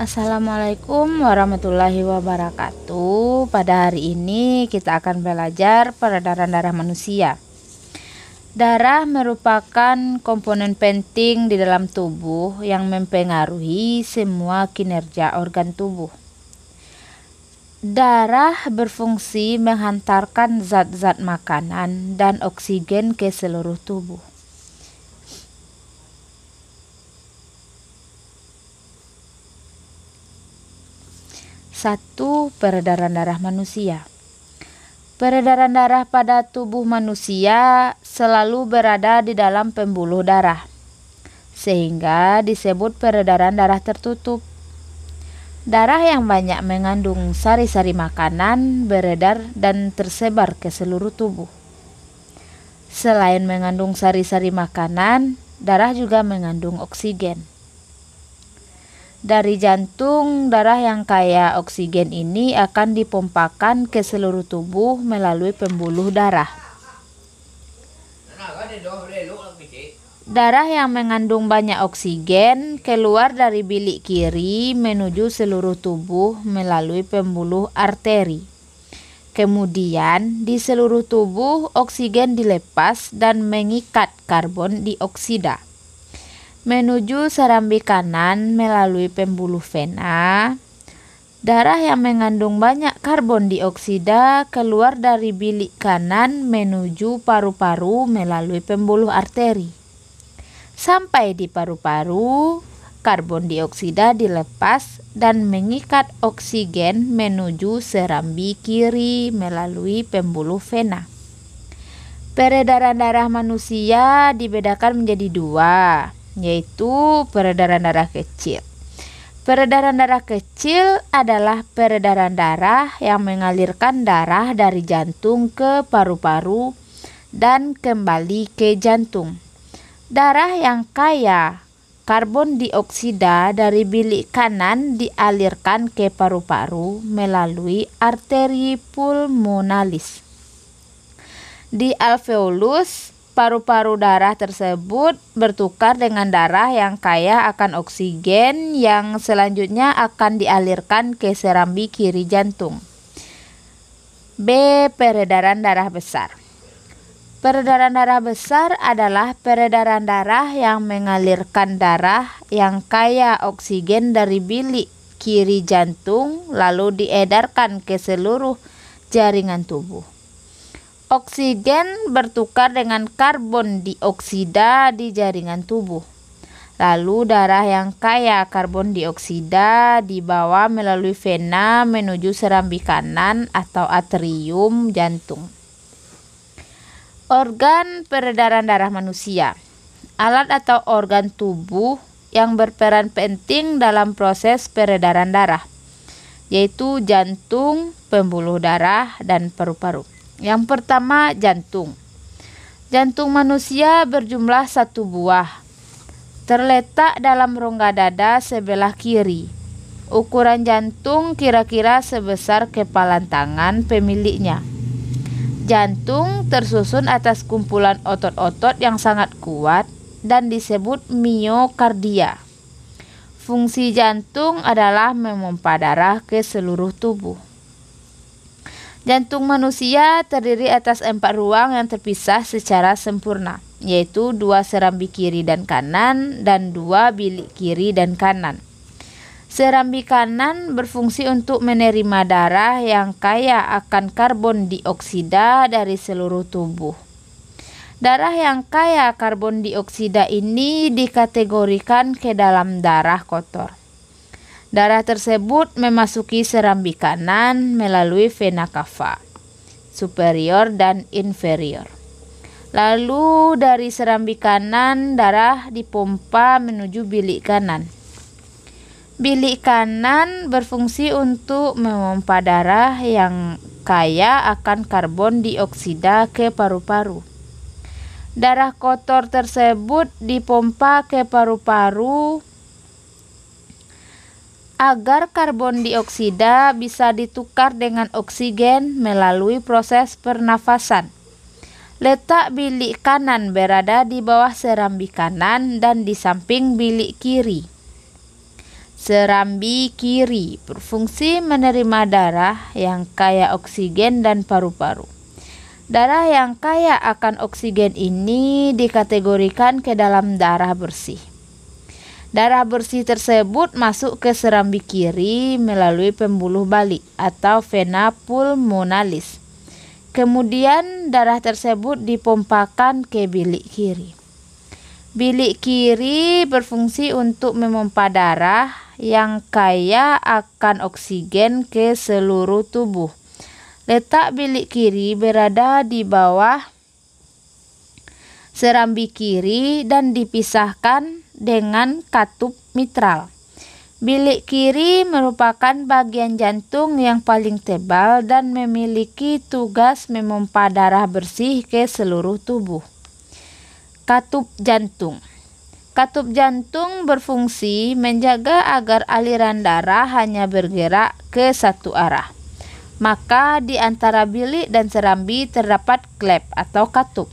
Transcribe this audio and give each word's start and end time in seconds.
Assalamualaikum 0.00 1.20
warahmatullahi 1.20 2.00
wabarakatuh. 2.00 3.52
Pada 3.52 3.84
hari 3.92 4.16
ini 4.16 4.64
kita 4.64 4.96
akan 4.96 5.20
belajar 5.20 5.92
peredaran 5.92 6.56
darah 6.56 6.72
manusia. 6.72 7.36
Darah 8.56 9.04
merupakan 9.04 10.16
komponen 10.24 10.72
penting 10.72 11.52
di 11.52 11.60
dalam 11.60 11.84
tubuh 11.84 12.64
yang 12.64 12.88
mempengaruhi 12.88 14.00
semua 14.00 14.72
kinerja 14.72 15.36
organ 15.36 15.76
tubuh. 15.76 16.08
Darah 17.84 18.56
berfungsi 18.72 19.60
menghantarkan 19.60 20.64
zat-zat 20.64 21.20
makanan 21.20 22.16
dan 22.16 22.40
oksigen 22.40 23.12
ke 23.12 23.28
seluruh 23.28 23.76
tubuh. 23.76 24.29
Satu, 31.80 32.52
peredaran 32.60 33.16
darah 33.16 33.40
manusia. 33.40 34.04
Peredaran 35.16 35.72
darah 35.72 36.04
pada 36.04 36.44
tubuh 36.44 36.84
manusia 36.84 37.96
selalu 38.04 38.68
berada 38.68 39.24
di 39.24 39.32
dalam 39.32 39.72
pembuluh 39.72 40.20
darah, 40.20 40.68
sehingga 41.56 42.44
disebut 42.44 43.00
peredaran 43.00 43.56
darah 43.56 43.80
tertutup. 43.80 44.44
Darah 45.64 46.04
yang 46.04 46.28
banyak 46.28 46.60
mengandung 46.68 47.32
sari-sari 47.32 47.96
makanan 47.96 48.84
beredar 48.84 49.40
dan 49.56 49.88
tersebar 49.88 50.60
ke 50.60 50.68
seluruh 50.68 51.16
tubuh. 51.16 51.48
Selain 52.92 53.40
mengandung 53.48 53.96
sari-sari 53.96 54.52
makanan, 54.52 55.40
darah 55.56 55.96
juga 55.96 56.20
mengandung 56.20 56.76
oksigen. 56.76 57.40
Dari 59.20 59.60
jantung, 59.60 60.48
darah 60.48 60.80
yang 60.80 61.04
kaya 61.04 61.60
oksigen 61.60 62.08
ini 62.08 62.56
akan 62.56 62.96
dipompakan 62.96 63.84
ke 63.84 64.00
seluruh 64.00 64.48
tubuh 64.48 64.96
melalui 64.96 65.52
pembuluh 65.52 66.08
darah. 66.08 66.48
Darah 70.24 70.64
yang 70.64 70.96
mengandung 70.96 71.52
banyak 71.52 71.84
oksigen 71.84 72.80
keluar 72.80 73.36
dari 73.36 73.60
bilik 73.60 74.00
kiri 74.00 74.72
menuju 74.72 75.28
seluruh 75.28 75.76
tubuh 75.76 76.40
melalui 76.40 77.04
pembuluh 77.04 77.68
arteri. 77.76 78.40
Kemudian, 79.36 80.48
di 80.48 80.56
seluruh 80.56 81.04
tubuh 81.04 81.68
oksigen 81.76 82.40
dilepas 82.40 83.12
dan 83.12 83.44
mengikat 83.44 84.16
karbon 84.24 84.80
dioksida 84.80 85.69
menuju 86.70 87.34
serambi 87.34 87.82
kanan 87.82 88.54
melalui 88.54 89.10
pembuluh 89.10 89.58
vena. 89.58 90.54
Darah 91.42 91.82
yang 91.82 91.98
mengandung 91.98 92.62
banyak 92.62 92.94
karbon 93.02 93.50
dioksida 93.50 94.46
keluar 94.54 94.94
dari 94.94 95.34
bilik 95.34 95.74
kanan 95.82 96.46
menuju 96.46 97.26
paru-paru 97.26 98.06
melalui 98.06 98.62
pembuluh 98.62 99.10
arteri. 99.10 99.66
Sampai 100.78 101.34
di 101.34 101.50
paru-paru, 101.50 102.62
karbon 103.02 103.50
dioksida 103.50 104.14
dilepas 104.14 105.02
dan 105.18 105.50
mengikat 105.50 106.06
oksigen 106.22 107.18
menuju 107.18 107.82
serambi 107.82 108.54
kiri 108.54 109.34
melalui 109.34 110.06
pembuluh 110.06 110.62
vena. 110.62 111.10
Peredaran 112.38 112.94
darah 112.94 113.26
manusia 113.26 114.30
dibedakan 114.38 115.02
menjadi 115.02 115.26
dua, 115.34 116.14
yaitu 116.38 117.24
peredaran 117.34 117.82
darah 117.82 118.06
kecil. 118.10 118.62
Peredaran 119.40 119.96
darah 119.96 120.20
kecil 120.20 121.00
adalah 121.10 121.64
peredaran 121.72 122.36
darah 122.36 122.92
yang 123.00 123.24
mengalirkan 123.24 124.04
darah 124.04 124.52
dari 124.52 124.84
jantung 124.84 125.48
ke 125.48 125.82
paru-paru 125.88 126.76
dan 127.32 127.72
kembali 127.72 128.52
ke 128.52 128.76
jantung. 128.76 129.40
Darah 130.10 130.54
yang 130.58 130.84
kaya 130.90 131.64
karbon 132.10 132.58
dioksida 132.58 133.54
dari 133.54 133.86
bilik 133.86 134.34
kanan 134.34 134.98
dialirkan 134.98 135.86
ke 135.86 136.10
paru-paru 136.10 136.98
melalui 137.06 137.86
arteri 138.02 138.74
pulmonalis. 138.76 140.20
Di 141.70 141.94
alveolus 141.94 143.09
paru-paru 143.40 143.96
darah 143.96 144.36
tersebut 144.36 145.16
bertukar 145.32 145.96
dengan 145.96 146.28
darah 146.28 146.68
yang 146.76 147.00
kaya 147.00 147.48
akan 147.48 147.72
oksigen 147.72 148.76
yang 148.76 149.16
selanjutnya 149.16 149.96
akan 149.96 150.36
dialirkan 150.36 151.16
ke 151.16 151.32
serambi 151.32 151.88
kiri 151.88 152.28
jantung. 152.28 152.84
B. 154.36 154.52
Peredaran 154.92 155.64
darah 155.64 155.88
besar. 155.88 156.36
Peredaran 157.40 157.96
darah 157.96 158.20
besar 158.20 158.76
adalah 158.76 159.32
peredaran 159.32 160.04
darah 160.04 160.52
yang 160.52 160.84
mengalirkan 160.84 161.80
darah 161.80 162.28
yang 162.52 162.84
kaya 162.84 163.40
oksigen 163.40 164.12
dari 164.12 164.44
bilik 164.44 164.92
kiri 165.16 165.64
jantung 165.64 166.44
lalu 166.52 167.08
diedarkan 167.08 167.80
ke 167.80 167.96
seluruh 167.96 168.60
jaringan 169.08 169.64
tubuh. 169.64 170.19
Oksigen 171.10 172.14
bertukar 172.14 172.70
dengan 172.70 173.10
karbon 173.10 173.82
dioksida 173.82 174.94
di 174.94 175.10
jaringan 175.10 175.66
tubuh. 175.66 176.06
Lalu 176.78 177.26
darah 177.26 177.66
yang 177.66 177.90
kaya 177.90 178.46
karbon 178.46 178.94
dioksida 178.94 180.06
dibawa 180.06 180.70
melalui 180.70 181.18
vena 181.18 181.82
menuju 181.82 182.30
serambi 182.30 182.78
kanan 182.78 183.50
atau 183.50 183.90
atrium 183.90 184.94
jantung. 184.94 185.50
Organ 187.26 188.06
peredaran 188.06 188.70
darah 188.70 188.94
manusia. 188.94 189.58
Alat 190.14 190.46
atau 190.46 190.78
organ 190.86 191.26
tubuh 191.26 191.98
yang 192.30 192.54
berperan 192.54 193.10
penting 193.10 193.82
dalam 193.82 194.14
proses 194.14 194.70
peredaran 194.70 195.34
darah, 195.34 195.66
yaitu 196.54 197.02
jantung, 197.02 197.98
pembuluh 198.14 198.62
darah, 198.62 199.18
dan 199.26 199.50
paru-paru. 199.50 200.06
Yang 200.40 200.64
pertama, 200.64 201.36
jantung. 201.36 201.92
Jantung 202.88 203.30
manusia 203.30 204.02
berjumlah 204.08 204.66
satu 204.66 205.06
buah. 205.06 205.46
Terletak 206.48 207.22
dalam 207.22 207.54
rongga 207.54 207.94
dada 207.94 208.42
sebelah 208.42 208.96
kiri. 208.96 209.46
Ukuran 210.10 210.66
jantung 210.66 211.38
kira-kira 211.38 212.02
sebesar 212.02 212.66
kepalan 212.74 213.30
tangan 213.30 213.86
pemiliknya. 213.86 214.58
Jantung 215.70 216.50
tersusun 216.50 217.06
atas 217.06 217.46
kumpulan 217.46 218.02
otot-otot 218.02 218.74
yang 218.82 218.98
sangat 218.98 219.30
kuat 219.38 219.86
dan 220.26 220.50
disebut 220.50 221.06
miokardia. 221.14 222.42
Fungsi 223.38 223.94
jantung 223.94 224.58
adalah 224.66 225.14
memompa 225.14 225.78
darah 225.78 226.18
ke 226.26 226.42
seluruh 226.42 226.90
tubuh. 226.90 227.49
Jantung 229.10 229.42
manusia 229.42 230.22
terdiri 230.22 230.70
atas 230.70 231.02
empat 231.02 231.34
ruang 231.34 231.74
yang 231.74 231.90
terpisah 231.90 232.46
secara 232.46 232.94
sempurna, 232.94 233.58
yaitu 233.82 234.30
dua 234.30 234.62
serambi 234.62 235.10
kiri 235.10 235.42
dan 235.42 235.66
kanan 235.66 236.46
dan 236.46 236.70
dua 236.70 237.10
bilik 237.10 237.50
kiri 237.58 237.90
dan 237.90 238.14
kanan. 238.14 238.62
Serambi 239.50 240.06
kanan 240.06 240.78
berfungsi 240.78 241.26
untuk 241.26 241.58
menerima 241.58 242.22
darah 242.22 242.78
yang 242.86 243.10
kaya 243.10 243.82
akan 243.82 244.14
karbon 244.14 244.70
dioksida 244.70 245.66
dari 245.66 245.98
seluruh 245.98 246.46
tubuh. 246.46 246.94
Darah 247.98 248.38
yang 248.38 248.62
kaya 248.62 249.10
karbon 249.18 249.66
dioksida 249.66 250.30
ini 250.30 250.86
dikategorikan 250.94 252.14
ke 252.14 252.30
dalam 252.38 252.78
darah 252.78 253.26
kotor. 253.26 253.79
Darah 254.70 255.02
tersebut 255.02 255.74
memasuki 255.74 256.46
serambi 256.46 256.94
kanan 256.94 257.74
melalui 257.74 258.30
vena 258.30 258.70
cava 258.70 259.18
superior 259.90 260.70
dan 260.72 261.04
inferior. 261.10 261.90
Lalu 262.70 263.58
dari 263.58 263.90
serambi 263.90 264.38
kanan 264.38 265.18
darah 265.18 265.68
dipompa 265.74 266.62
menuju 266.62 267.02
bilik 267.02 267.42
kanan. 267.42 267.90
Bilik 269.18 269.60
kanan 269.60 270.48
berfungsi 270.48 271.12
untuk 271.12 271.76
memompa 271.76 272.40
darah 272.40 272.96
yang 273.02 273.58
kaya 273.82 274.48
akan 274.54 274.86
karbon 274.86 275.42
dioksida 275.42 276.30
ke 276.30 276.54
paru-paru. 276.54 277.26
Darah 278.38 278.70
kotor 278.72 279.26
tersebut 279.26 280.06
dipompa 280.22 281.04
ke 281.10 281.26
paru-paru 281.26 282.38
agar 284.80 285.28
karbon 285.28 285.84
dioksida 285.84 286.72
bisa 286.72 287.12
ditukar 287.12 287.76
dengan 287.76 288.08
oksigen 288.16 288.96
melalui 288.96 289.60
proses 289.60 290.16
pernafasan. 290.16 291.12
Letak 292.00 292.56
bilik 292.56 292.96
kanan 293.04 293.52
berada 293.52 294.08
di 294.08 294.24
bawah 294.24 294.56
serambi 294.56 295.12
kanan 295.12 295.84
dan 295.84 296.08
di 296.08 296.16
samping 296.16 296.80
bilik 296.80 297.12
kiri. 297.20 297.68
Serambi 298.96 299.92
kiri 299.92 300.56
berfungsi 300.64 301.44
menerima 301.44 302.00
darah 302.08 302.56
yang 302.72 303.04
kaya 303.12 303.52
oksigen 303.52 304.24
dan 304.24 304.48
paru-paru. 304.48 305.04
Darah 305.92 306.24
yang 306.24 306.56
kaya 306.56 306.96
akan 306.96 307.36
oksigen 307.44 307.92
ini 308.00 308.72
dikategorikan 308.72 309.84
ke 309.84 309.92
dalam 309.92 310.40
darah 310.40 310.72
bersih. 310.72 311.29
Darah 312.30 312.62
bersih 312.62 313.02
tersebut 313.02 313.74
masuk 313.74 314.22
ke 314.22 314.30
serambi 314.38 314.78
kiri 314.78 315.58
melalui 315.58 316.14
pembuluh 316.14 316.62
balik 316.62 317.02
atau 317.18 317.58
vena 317.58 318.14
pulmonalis. 318.14 319.42
Kemudian 320.14 321.10
darah 321.10 321.42
tersebut 321.42 321.98
dipompakan 321.98 323.02
ke 323.02 323.26
bilik 323.26 323.66
kiri. 323.66 324.14
Bilik 325.10 325.58
kiri 325.58 326.46
berfungsi 326.46 327.10
untuk 327.10 327.58
memompa 327.58 328.06
darah 328.06 328.70
yang 328.94 329.42
kaya 329.50 330.14
akan 330.22 330.86
oksigen 330.86 331.66
ke 331.66 331.98
seluruh 331.98 332.62
tubuh. 332.62 333.10
Letak 333.90 334.38
bilik 334.38 334.70
kiri 334.70 335.18
berada 335.18 335.82
di 335.82 336.06
bawah 336.06 336.62
serambi 338.54 339.10
kiri 339.10 339.82
dan 339.82 340.14
dipisahkan 340.14 341.19
dengan 341.40 342.04
katup 342.12 342.52
mitral. 342.76 343.32
Bilik 344.00 344.48
kiri 344.48 345.04
merupakan 345.04 345.76
bagian 345.84 346.40
jantung 346.40 346.96
yang 346.96 347.20
paling 347.20 347.60
tebal 347.60 348.24
dan 348.24 348.56
memiliki 348.56 349.40
tugas 349.44 350.08
memompa 350.08 350.72
darah 350.72 351.04
bersih 351.04 351.60
ke 351.64 351.84
seluruh 351.84 352.40
tubuh. 352.40 352.80
Katup 354.08 354.48
jantung. 354.56 355.20
Katup 355.92 356.32
jantung 356.32 357.04
berfungsi 357.04 357.92
menjaga 357.92 358.72
agar 358.72 359.04
aliran 359.04 359.60
darah 359.60 360.08
hanya 360.08 360.48
bergerak 360.48 361.12
ke 361.28 361.52
satu 361.52 361.92
arah. 361.92 362.32
Maka 363.04 363.60
di 363.60 363.76
antara 363.76 364.24
bilik 364.24 364.72
dan 364.72 364.88
serambi 364.88 365.44
terdapat 365.44 366.00
klep 366.16 366.48
atau 366.56 366.88
katup. 366.88 367.28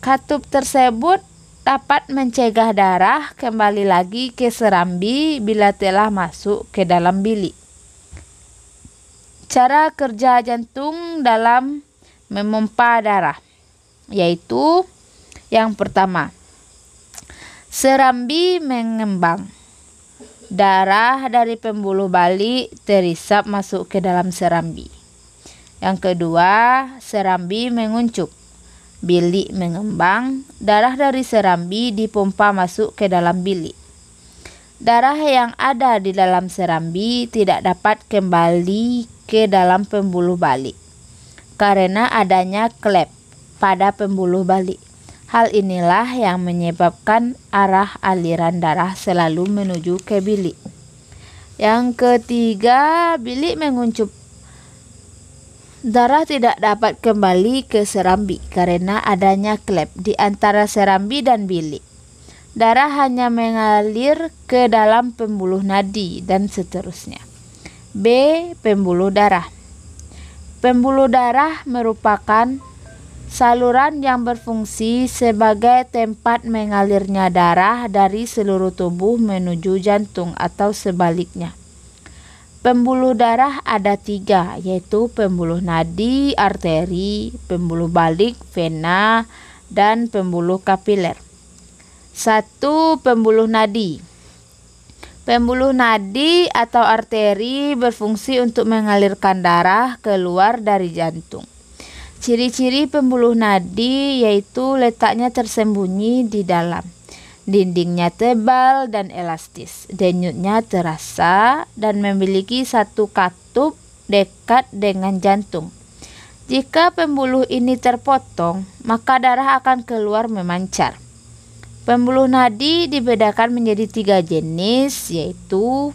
Katup 0.00 0.40
tersebut 0.48 1.20
dapat 1.60 2.08
mencegah 2.08 2.72
darah 2.72 3.36
kembali 3.36 3.84
lagi 3.84 4.32
ke 4.32 4.48
serambi 4.48 5.38
bila 5.44 5.76
telah 5.76 6.08
masuk 6.08 6.64
ke 6.72 6.88
dalam 6.88 7.20
bilik. 7.20 7.52
Cara 9.50 9.92
kerja 9.92 10.40
jantung 10.40 11.20
dalam 11.20 11.84
memompa 12.32 13.02
darah 13.04 13.38
yaitu 14.10 14.82
yang 15.50 15.74
pertama, 15.74 16.30
serambi 17.68 18.62
mengembang. 18.62 19.50
Darah 20.50 21.30
dari 21.30 21.54
pembuluh 21.54 22.10
balik 22.10 22.74
terisap 22.82 23.46
masuk 23.46 23.86
ke 23.86 24.02
dalam 24.02 24.34
serambi. 24.34 24.90
Yang 25.78 26.10
kedua, 26.10 26.86
serambi 26.98 27.70
menguncup 27.70 28.34
bilik 29.00 29.52
mengembang, 29.52 30.44
darah 30.60 30.96
dari 30.96 31.24
serambi 31.24 31.92
dipompa 31.92 32.52
masuk 32.52 32.96
ke 32.96 33.08
dalam 33.08 33.40
bilik. 33.40 33.76
Darah 34.80 35.16
yang 35.20 35.52
ada 35.60 36.00
di 36.00 36.16
dalam 36.16 36.48
serambi 36.48 37.28
tidak 37.28 37.64
dapat 37.64 38.00
kembali 38.08 39.04
ke 39.28 39.44
dalam 39.44 39.84
pembuluh 39.84 40.40
balik 40.40 40.72
karena 41.60 42.08
adanya 42.08 42.72
klep 42.80 43.12
pada 43.60 43.92
pembuluh 43.92 44.48
balik. 44.48 44.80
Hal 45.28 45.52
inilah 45.52 46.10
yang 46.16 46.42
menyebabkan 46.42 47.36
arah 47.54 48.00
aliran 48.02 48.58
darah 48.58 48.96
selalu 48.96 49.46
menuju 49.46 50.00
ke 50.02 50.24
bilik. 50.24 50.56
Yang 51.60 52.00
ketiga, 52.00 53.14
bilik 53.20 53.60
menguncup 53.60 54.08
Darah 55.80 56.28
tidak 56.28 56.60
dapat 56.60 57.00
kembali 57.00 57.64
ke 57.64 57.88
serambi 57.88 58.36
karena 58.52 59.00
adanya 59.00 59.56
klep 59.56 59.88
di 59.96 60.12
antara 60.12 60.68
serambi 60.68 61.24
dan 61.24 61.48
bilik. 61.48 61.80
Darah 62.52 62.92
hanya 63.00 63.32
mengalir 63.32 64.28
ke 64.44 64.68
dalam 64.68 65.16
pembuluh 65.16 65.64
nadi 65.64 66.20
dan 66.20 66.52
seterusnya. 66.52 67.24
B. 67.96 68.04
Pembuluh 68.60 69.08
darah. 69.08 69.48
Pembuluh 70.60 71.08
darah 71.08 71.64
merupakan 71.64 72.60
saluran 73.32 74.04
yang 74.04 74.20
berfungsi 74.28 75.08
sebagai 75.08 75.88
tempat 75.88 76.44
mengalirnya 76.44 77.32
darah 77.32 77.88
dari 77.88 78.28
seluruh 78.28 78.76
tubuh 78.76 79.16
menuju 79.16 79.80
jantung 79.80 80.36
atau 80.36 80.76
sebaliknya. 80.76 81.56
Pembuluh 82.60 83.16
darah 83.16 83.64
ada 83.64 83.96
tiga, 83.96 84.60
yaitu 84.60 85.08
pembuluh 85.16 85.64
nadi, 85.64 86.36
arteri, 86.36 87.32
pembuluh 87.48 87.88
balik, 87.88 88.36
vena, 88.52 89.24
dan 89.72 90.12
pembuluh 90.12 90.60
kapiler. 90.60 91.16
Satu, 92.12 93.00
pembuluh 93.00 93.48
nadi. 93.48 94.04
Pembuluh 95.24 95.72
nadi 95.72 96.52
atau 96.52 96.84
arteri 96.84 97.72
berfungsi 97.80 98.44
untuk 98.44 98.68
mengalirkan 98.68 99.40
darah 99.40 99.96
keluar 100.04 100.60
dari 100.60 100.92
jantung. 100.92 101.48
Ciri-ciri 102.20 102.84
pembuluh 102.84 103.32
nadi 103.32 104.20
yaitu 104.20 104.76
letaknya 104.76 105.32
tersembunyi 105.32 106.28
di 106.28 106.44
dalam 106.44 106.84
Dindingnya 107.50 108.14
tebal 108.14 108.86
dan 108.86 109.10
elastis, 109.10 109.90
denyutnya 109.90 110.62
terasa 110.62 111.66
dan 111.74 111.98
memiliki 111.98 112.62
satu 112.62 113.10
katup 113.10 113.74
dekat 114.06 114.70
dengan 114.70 115.18
jantung. 115.18 115.74
Jika 116.46 116.94
pembuluh 116.94 117.42
ini 117.50 117.74
terpotong, 117.74 118.62
maka 118.86 119.18
darah 119.18 119.58
akan 119.58 119.82
keluar 119.82 120.30
memancar. 120.30 120.94
Pembuluh 121.82 122.30
nadi 122.30 122.86
dibedakan 122.86 123.50
menjadi 123.50 123.90
tiga 123.90 124.18
jenis, 124.22 125.10
yaitu 125.10 125.90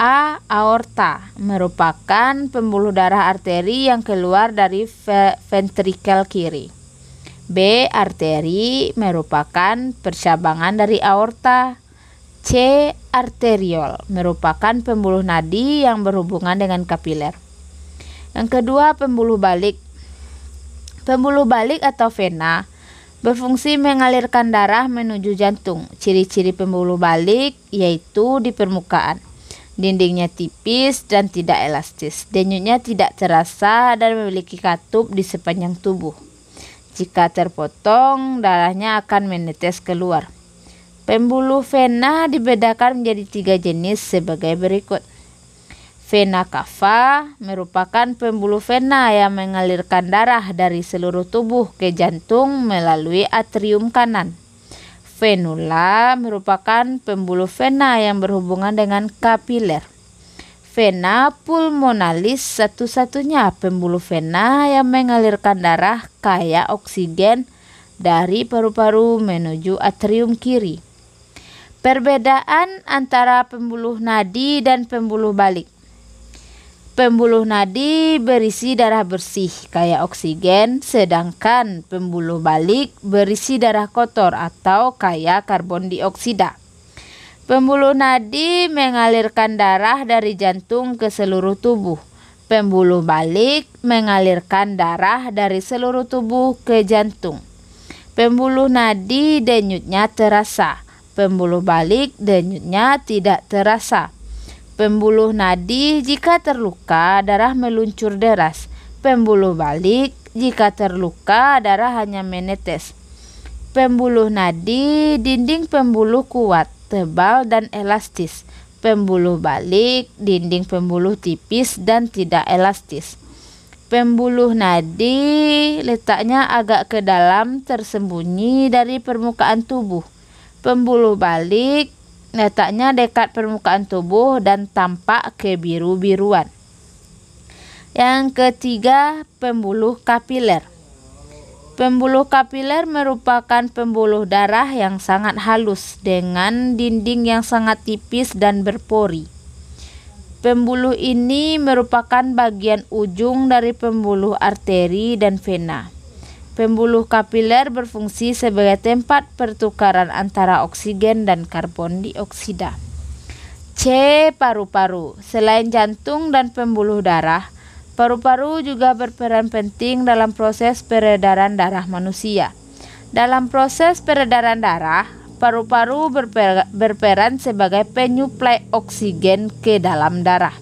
A. 0.00 0.40
Aorta 0.48 1.36
merupakan 1.36 2.32
pembuluh 2.48 2.96
darah 2.96 3.28
arteri 3.28 3.92
yang 3.92 4.00
keluar 4.00 4.56
dari 4.56 4.88
ventrikel 5.52 6.24
kiri. 6.24 6.81
B. 7.50 7.86
Arteri 7.90 8.94
merupakan 8.94 9.76
percabangan 10.02 10.78
dari 10.78 11.02
aorta. 11.02 11.78
C. 12.42 12.90
Arteriol 13.14 14.02
merupakan 14.10 14.74
pembuluh 14.82 15.22
nadi 15.22 15.86
yang 15.86 16.02
berhubungan 16.02 16.58
dengan 16.58 16.82
kapiler. 16.82 17.38
Yang 18.34 18.48
kedua, 18.58 18.98
pembuluh 18.98 19.38
balik. 19.38 19.78
Pembuluh 21.06 21.46
balik 21.46 21.82
atau 21.86 22.10
vena 22.10 22.66
berfungsi 23.22 23.78
mengalirkan 23.78 24.50
darah 24.50 24.90
menuju 24.90 25.38
jantung. 25.38 25.86
Ciri-ciri 26.02 26.50
pembuluh 26.50 26.98
balik 26.98 27.54
yaitu 27.70 28.42
di 28.42 28.50
permukaan. 28.50 29.22
Dindingnya 29.78 30.26
tipis 30.26 31.06
dan 31.06 31.30
tidak 31.30 31.62
elastis. 31.62 32.26
Denyutnya 32.30 32.82
tidak 32.82 33.14
terasa 33.14 33.94
dan 33.94 34.18
memiliki 34.18 34.58
katup 34.58 35.14
di 35.14 35.22
sepanjang 35.22 35.78
tubuh. 35.78 36.31
Jika 36.92 37.32
terpotong, 37.32 38.44
darahnya 38.44 39.00
akan 39.00 39.32
menetes 39.32 39.80
keluar. 39.80 40.28
Pembuluh 41.08 41.64
vena 41.64 42.28
dibedakan 42.28 43.00
menjadi 43.00 43.24
tiga 43.26 43.56
jenis 43.56 43.98
sebagai 43.98 44.54
berikut. 44.54 45.00
Vena 46.12 46.44
cava 46.44 47.32
merupakan 47.40 48.12
pembuluh 48.12 48.60
vena 48.60 49.08
yang 49.16 49.32
mengalirkan 49.32 50.12
darah 50.12 50.44
dari 50.52 50.84
seluruh 50.84 51.24
tubuh 51.24 51.72
ke 51.80 51.88
jantung 51.96 52.68
melalui 52.68 53.24
atrium 53.32 53.88
kanan. 53.88 54.36
Venula 55.16 56.12
merupakan 56.20 56.84
pembuluh 57.00 57.48
vena 57.48 57.96
yang 57.96 58.20
berhubungan 58.20 58.76
dengan 58.76 59.08
kapiler. 59.08 59.91
Vena 60.72 61.28
pulmonalis 61.44 62.40
satu-satunya 62.40 63.52
pembuluh 63.60 64.00
vena 64.00 64.72
yang 64.72 64.88
mengalirkan 64.88 65.60
darah 65.60 66.08
kaya 66.24 66.64
oksigen 66.64 67.44
dari 68.00 68.48
paru-paru 68.48 69.20
menuju 69.20 69.76
atrium 69.76 70.32
kiri. 70.32 70.80
Perbedaan 71.84 72.80
antara 72.88 73.44
pembuluh 73.52 74.00
nadi 74.00 74.64
dan 74.64 74.88
pembuluh 74.88 75.36
balik. 75.36 75.68
Pembuluh 76.96 77.44
nadi 77.44 78.16
berisi 78.16 78.72
darah 78.72 79.04
bersih 79.04 79.52
kaya 79.68 80.00
oksigen, 80.00 80.80
sedangkan 80.80 81.84
pembuluh 81.84 82.40
balik 82.40 82.96
berisi 83.04 83.60
darah 83.60 83.92
kotor 83.92 84.32
atau 84.32 84.96
kaya 84.96 85.44
karbon 85.44 85.92
dioksida. 85.92 86.61
Pembuluh 87.42 87.90
nadi 87.90 88.70
mengalirkan 88.70 89.58
darah 89.58 90.06
dari 90.06 90.38
jantung 90.38 90.94
ke 90.94 91.10
seluruh 91.10 91.58
tubuh. 91.58 91.98
Pembuluh 92.46 93.02
balik 93.02 93.66
mengalirkan 93.82 94.78
darah 94.78 95.34
dari 95.34 95.58
seluruh 95.58 96.06
tubuh 96.06 96.54
ke 96.62 96.86
jantung. 96.86 97.42
Pembuluh 98.14 98.70
nadi 98.70 99.42
denyutnya 99.42 100.06
terasa, 100.06 100.84
Pembuluh 101.12 101.60
balik 101.60 102.16
denyutnya 102.16 102.96
tidak 103.02 103.44
terasa. 103.44 104.08
Pembuluh 104.80 105.36
nadi 105.36 106.00
jika 106.00 106.40
terluka 106.40 107.20
darah 107.20 107.52
meluncur 107.52 108.16
deras. 108.16 108.72
Pembuluh 109.04 109.52
balik 109.52 110.16
jika 110.32 110.72
terluka 110.72 111.60
darah 111.60 112.00
hanya 112.00 112.24
menetes. 112.24 112.96
Pembuluh 113.76 114.32
nadi 114.32 115.20
dinding 115.20 115.68
pembuluh 115.68 116.24
kuat, 116.24 116.72
tebal 116.92 117.48
dan 117.48 117.72
elastis. 117.72 118.44
Pembuluh 118.84 119.40
balik 119.40 120.12
dinding 120.20 120.68
pembuluh 120.68 121.16
tipis 121.16 121.80
dan 121.80 122.12
tidak 122.12 122.44
elastis. 122.44 123.16
Pembuluh 123.88 124.52
nadi 124.52 125.80
letaknya 125.80 126.52
agak 126.52 126.92
ke 126.92 126.98
dalam 127.00 127.64
tersembunyi 127.64 128.68
dari 128.68 129.00
permukaan 129.00 129.64
tubuh 129.64 130.04
Pembuluh 130.62 131.18
balik 131.18 131.90
letaknya 132.30 132.94
dekat 132.94 133.34
permukaan 133.34 133.82
tubuh 133.82 134.38
dan 134.38 134.70
tampak 134.70 135.34
kebiru-biruan. 135.34 136.46
Yang 137.98 138.24
ketiga, 138.38 139.26
pembuluh 139.42 139.98
kapiler. 139.98 140.71
Pembuluh 141.82 142.30
kapiler 142.30 142.86
merupakan 142.86 143.66
pembuluh 143.66 144.22
darah 144.22 144.70
yang 144.70 145.02
sangat 145.02 145.34
halus 145.34 145.98
dengan 145.98 146.78
dinding 146.78 147.26
yang 147.26 147.42
sangat 147.42 147.82
tipis 147.82 148.38
dan 148.38 148.62
berpori. 148.62 149.26
Pembuluh 150.46 150.94
ini 150.94 151.58
merupakan 151.58 152.22
bagian 152.22 152.86
ujung 152.86 153.50
dari 153.50 153.74
pembuluh 153.74 154.38
arteri 154.38 155.18
dan 155.18 155.42
vena. 155.42 155.90
Pembuluh 156.54 157.10
kapiler 157.10 157.74
berfungsi 157.74 158.30
sebagai 158.38 158.78
tempat 158.78 159.26
pertukaran 159.34 160.14
antara 160.14 160.62
oksigen 160.62 161.26
dan 161.26 161.50
karbon 161.50 162.06
dioksida. 162.06 162.78
C. 163.74 164.30
Paru-paru. 164.38 165.18
Selain 165.18 165.66
jantung 165.66 166.30
dan 166.30 166.54
pembuluh 166.54 167.02
darah, 167.02 167.50
paru-paru 167.94 168.64
juga 168.64 168.96
berperan 168.96 169.52
penting 169.52 170.08
dalam 170.08 170.32
proses 170.32 170.80
peredaran 170.80 171.56
darah 171.56 171.84
manusia. 171.86 172.56
Dalam 173.12 173.52
proses 173.52 174.00
peredaran 174.00 174.64
darah, 174.64 175.04
paru-paru 175.36 176.08
berperan 176.72 177.36
sebagai 177.36 177.84
penyuplai 177.84 178.64
oksigen 178.72 179.52
ke 179.52 179.76
dalam 179.82 180.24
darah. 180.24 180.56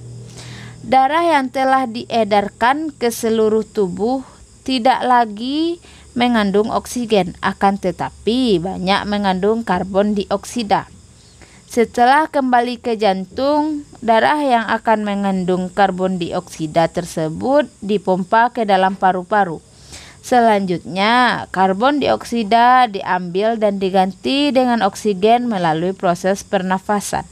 Darah 0.80 1.22
yang 1.22 1.52
telah 1.52 1.84
diedarkan 1.86 2.90
ke 2.90 3.12
seluruh 3.12 3.62
tubuh 3.62 4.24
tidak 4.64 5.04
lagi 5.04 5.78
mengandung 6.18 6.74
oksigen, 6.74 7.38
akan 7.38 7.78
tetapi 7.78 8.58
banyak 8.58 9.00
mengandung 9.06 9.62
karbon 9.62 10.18
dioksida. 10.18 10.90
Setelah 11.70 12.26
kembali 12.26 12.82
ke 12.82 12.98
jantung, 12.98 13.86
darah 14.02 14.42
yang 14.42 14.66
akan 14.66 15.06
mengandung 15.06 15.70
karbon 15.70 16.18
dioksida 16.18 16.90
tersebut 16.90 17.70
dipompa 17.78 18.50
ke 18.50 18.66
dalam 18.66 18.98
paru-paru. 18.98 19.62
Selanjutnya, 20.18 21.46
karbon 21.54 22.02
dioksida 22.02 22.90
diambil 22.90 23.54
dan 23.54 23.78
diganti 23.78 24.50
dengan 24.50 24.82
oksigen 24.82 25.46
melalui 25.46 25.94
proses 25.94 26.42
pernafasan. 26.42 27.22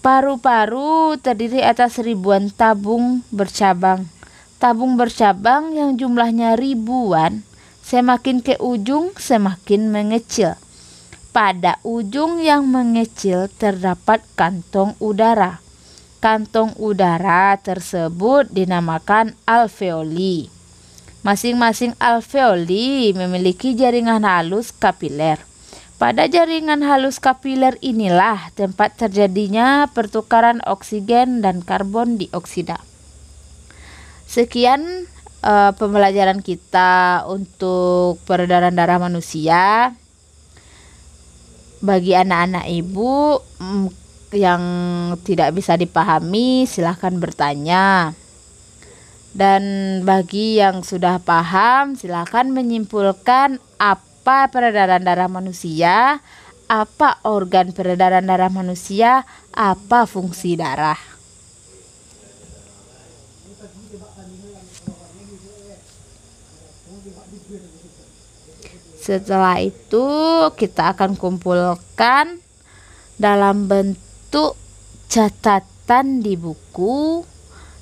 Paru-paru 0.00 1.20
terdiri 1.20 1.60
atas 1.60 2.00
ribuan 2.00 2.48
tabung 2.48 3.20
bercabang 3.28 4.08
tabung 4.60 5.00
bercabang 5.00 5.72
yang 5.72 5.96
jumlahnya 5.96 6.52
ribuan, 6.60 7.40
semakin 7.80 8.44
ke 8.44 8.60
ujung 8.60 9.16
semakin 9.16 9.88
mengecil. 9.88 10.60
Pada 11.30 11.78
ujung 11.86 12.42
yang 12.42 12.66
mengecil 12.66 13.46
terdapat 13.46 14.18
kantong 14.34 14.98
udara. 14.98 15.62
Kantong 16.18 16.74
udara 16.74 17.54
tersebut 17.54 18.50
dinamakan 18.50 19.38
alveoli. 19.46 20.50
Masing-masing 21.22 21.94
alveoli 22.02 23.14
memiliki 23.14 23.78
jaringan 23.78 24.26
halus 24.26 24.74
kapiler. 24.74 25.38
Pada 26.02 26.26
jaringan 26.26 26.82
halus 26.82 27.22
kapiler 27.22 27.78
inilah 27.78 28.50
tempat 28.58 28.98
terjadinya 28.98 29.86
pertukaran 29.92 30.58
oksigen 30.66 31.46
dan 31.46 31.62
karbon 31.62 32.18
dioksida. 32.18 32.82
Sekian 34.26 35.06
uh, 35.46 35.76
pembelajaran 35.78 36.42
kita 36.42 37.22
untuk 37.30 38.18
peredaran 38.26 38.74
darah 38.74 38.98
manusia. 38.98 39.92
Bagi 41.80 42.12
anak-anak 42.12 42.68
ibu 42.68 43.40
mm, 43.40 43.86
yang 44.36 44.62
tidak 45.24 45.56
bisa 45.56 45.74
dipahami, 45.74 46.68
silahkan 46.68 47.16
bertanya. 47.16 48.14
Dan 49.30 49.62
bagi 50.02 50.58
yang 50.58 50.82
sudah 50.82 51.22
paham, 51.22 51.94
silahkan 51.94 52.50
menyimpulkan 52.50 53.62
apa 53.78 54.50
peredaran 54.50 55.06
darah 55.06 55.30
manusia, 55.30 56.18
apa 56.66 57.18
organ 57.26 57.70
peredaran 57.70 58.26
darah 58.26 58.50
manusia, 58.50 59.22
apa 59.54 60.06
fungsi 60.06 60.58
darah. 60.58 60.98
Setelah 69.00 69.60
itu 69.60 70.06
kita 70.56 70.96
akan 70.96 71.16
kumpulkan 71.16 72.40
dalam 73.20 73.68
bentuk 73.68 74.56
catatan 75.12 76.24
di 76.24 76.38
buku 76.40 77.26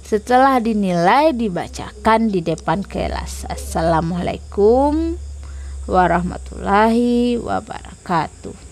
setelah 0.02 0.56
dinilai 0.58 1.30
dibacakan 1.36 2.32
di 2.32 2.42
depan 2.42 2.82
kelas. 2.82 3.46
Assalamualaikum 3.46 5.14
warahmatullahi 5.86 7.38
wabarakatuh. 7.38 8.58